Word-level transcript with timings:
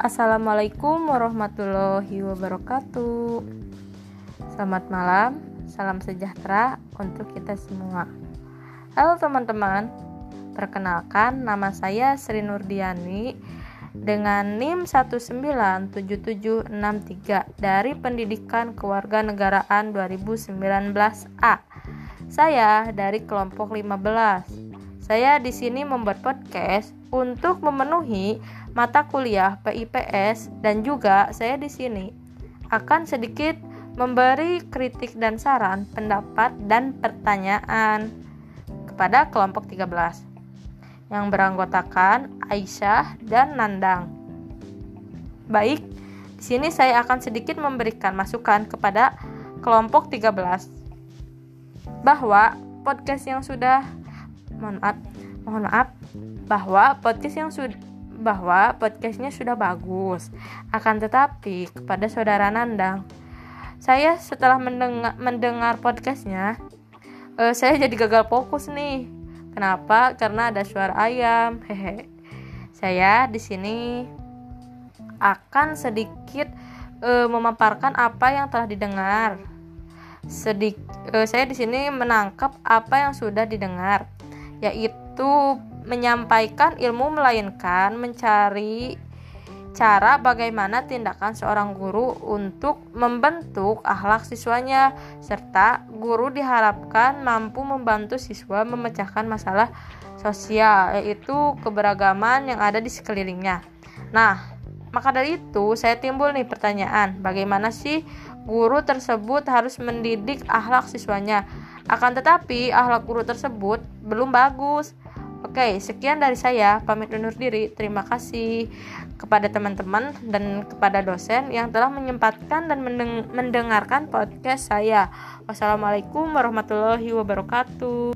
Assalamualaikum 0.00 1.12
warahmatullahi 1.12 2.24
wabarakatuh. 2.24 3.44
Selamat 4.56 4.88
malam, 4.88 5.44
salam 5.68 6.00
sejahtera 6.00 6.80
untuk 6.96 7.28
kita 7.36 7.52
semua. 7.60 8.08
Halo 8.96 9.20
teman-teman, 9.20 9.92
perkenalkan 10.56 11.44
nama 11.44 11.68
saya 11.76 12.16
Sri 12.16 12.40
Nurdiani 12.40 13.36
dengan 13.92 14.56
NIM 14.56 14.88
197763 14.88 17.60
dari 17.60 17.92
Pendidikan 17.92 18.72
Kewarganegaraan 18.72 19.92
2019A. 19.92 21.60
Saya 22.32 22.88
dari 22.88 23.20
kelompok 23.28 23.76
15. 23.76 24.69
Saya 25.10 25.42
di 25.42 25.50
sini 25.50 25.82
membuat 25.82 26.22
podcast 26.22 26.94
untuk 27.10 27.66
memenuhi 27.66 28.38
mata 28.78 29.10
kuliah 29.10 29.58
PIPS 29.66 30.54
dan 30.62 30.86
juga 30.86 31.26
saya 31.34 31.58
di 31.58 31.66
sini 31.66 32.14
akan 32.70 33.10
sedikit 33.10 33.58
memberi 33.98 34.62
kritik 34.70 35.18
dan 35.18 35.34
saran, 35.34 35.82
pendapat 35.98 36.54
dan 36.70 36.94
pertanyaan 36.94 38.06
kepada 38.86 39.26
kelompok 39.34 39.66
13 39.66 39.82
yang 41.10 41.26
beranggotakan 41.26 42.30
Aisyah 42.46 43.18
dan 43.26 43.58
Nandang. 43.58 44.06
Baik, 45.50 45.82
di 46.38 46.44
sini 46.54 46.70
saya 46.70 47.02
akan 47.02 47.18
sedikit 47.18 47.58
memberikan 47.58 48.14
masukan 48.14 48.62
kepada 48.70 49.18
kelompok 49.58 50.06
13 50.06 50.70
bahwa 52.06 52.54
podcast 52.86 53.26
yang 53.26 53.42
sudah 53.42 53.82
mohon 54.60 54.76
maaf, 54.78 54.96
mohon 55.42 55.64
maaf 55.66 55.88
bahwa 56.46 57.00
podcast 57.00 57.36
yang 57.40 57.50
sudah 57.50 57.74
bahwa 58.20 58.76
podcastnya 58.76 59.32
sudah 59.32 59.56
bagus. 59.56 60.28
Akan 60.68 61.00
tetapi 61.00 61.72
kepada 61.72 62.06
saudara 62.06 62.52
Nandang, 62.52 63.08
saya 63.80 64.20
setelah 64.20 64.60
mendengar, 64.60 65.16
mendengar 65.16 65.80
podcastnya, 65.80 66.60
uh, 67.40 67.56
saya 67.56 67.80
jadi 67.80 67.96
gagal 67.96 68.28
fokus 68.28 68.68
nih. 68.68 69.08
Kenapa? 69.56 70.14
Karena 70.14 70.52
ada 70.52 70.62
suara 70.62 70.94
ayam. 71.00 71.64
Hehe. 71.64 72.06
Saya 72.76 73.26
di 73.26 73.40
sini 73.40 74.04
akan 75.20 75.76
sedikit 75.76 76.48
uh, 77.00 77.26
memaparkan 77.26 77.96
apa 77.96 78.36
yang 78.36 78.46
telah 78.52 78.68
didengar. 78.68 79.40
Sedik, 80.28 80.76
uh, 81.16 81.24
saya 81.24 81.48
di 81.48 81.56
sini 81.56 81.88
menangkap 81.88 82.52
apa 82.60 83.08
yang 83.08 83.12
sudah 83.16 83.48
didengar, 83.48 84.04
yaitu 84.60 85.60
menyampaikan 85.84 86.76
ilmu 86.76 87.16
melainkan 87.16 87.96
mencari 87.96 88.96
cara 89.70 90.18
bagaimana 90.18 90.84
tindakan 90.84 91.32
seorang 91.32 91.78
guru 91.78 92.10
untuk 92.26 92.82
membentuk 92.92 93.80
akhlak 93.86 94.26
siswanya 94.26 94.92
serta 95.22 95.86
guru 95.88 96.28
diharapkan 96.28 97.22
mampu 97.22 97.62
membantu 97.62 98.18
siswa 98.18 98.66
memecahkan 98.66 99.24
masalah 99.30 99.70
sosial 100.18 101.00
yaitu 101.00 101.34
keberagaman 101.64 102.50
yang 102.50 102.60
ada 102.60 102.82
di 102.82 102.90
sekelilingnya. 102.92 103.64
Nah, 104.10 104.58
maka 104.90 105.14
dari 105.14 105.38
itu 105.38 105.78
saya 105.78 105.96
timbul 106.02 106.34
nih 106.34 106.44
pertanyaan, 106.44 107.22
bagaimana 107.22 107.70
sih 107.70 108.02
guru 108.44 108.82
tersebut 108.82 109.46
harus 109.46 109.78
mendidik 109.78 110.42
akhlak 110.50 110.90
siswanya? 110.90 111.46
Akan 111.86 112.12
tetapi, 112.12 112.74
akhlak 112.74 113.06
guru 113.06 113.22
tersebut 113.22 113.80
belum 114.04 114.34
bagus. 114.34 114.92
Oke, 115.40 115.80
sekian 115.80 116.20
dari 116.20 116.36
saya. 116.36 116.84
Pamit 116.84 117.08
undur 117.16 117.32
diri. 117.32 117.72
Terima 117.72 118.04
kasih 118.04 118.68
kepada 119.16 119.48
teman-teman 119.48 120.12
dan 120.28 120.68
kepada 120.68 121.00
dosen 121.00 121.48
yang 121.48 121.72
telah 121.72 121.88
menyempatkan 121.88 122.68
dan 122.68 122.84
mendengarkan 123.32 124.08
podcast 124.12 124.68
saya. 124.68 125.08
Wassalamualaikum 125.48 126.28
warahmatullahi 126.36 127.08
wabarakatuh. 127.16 128.12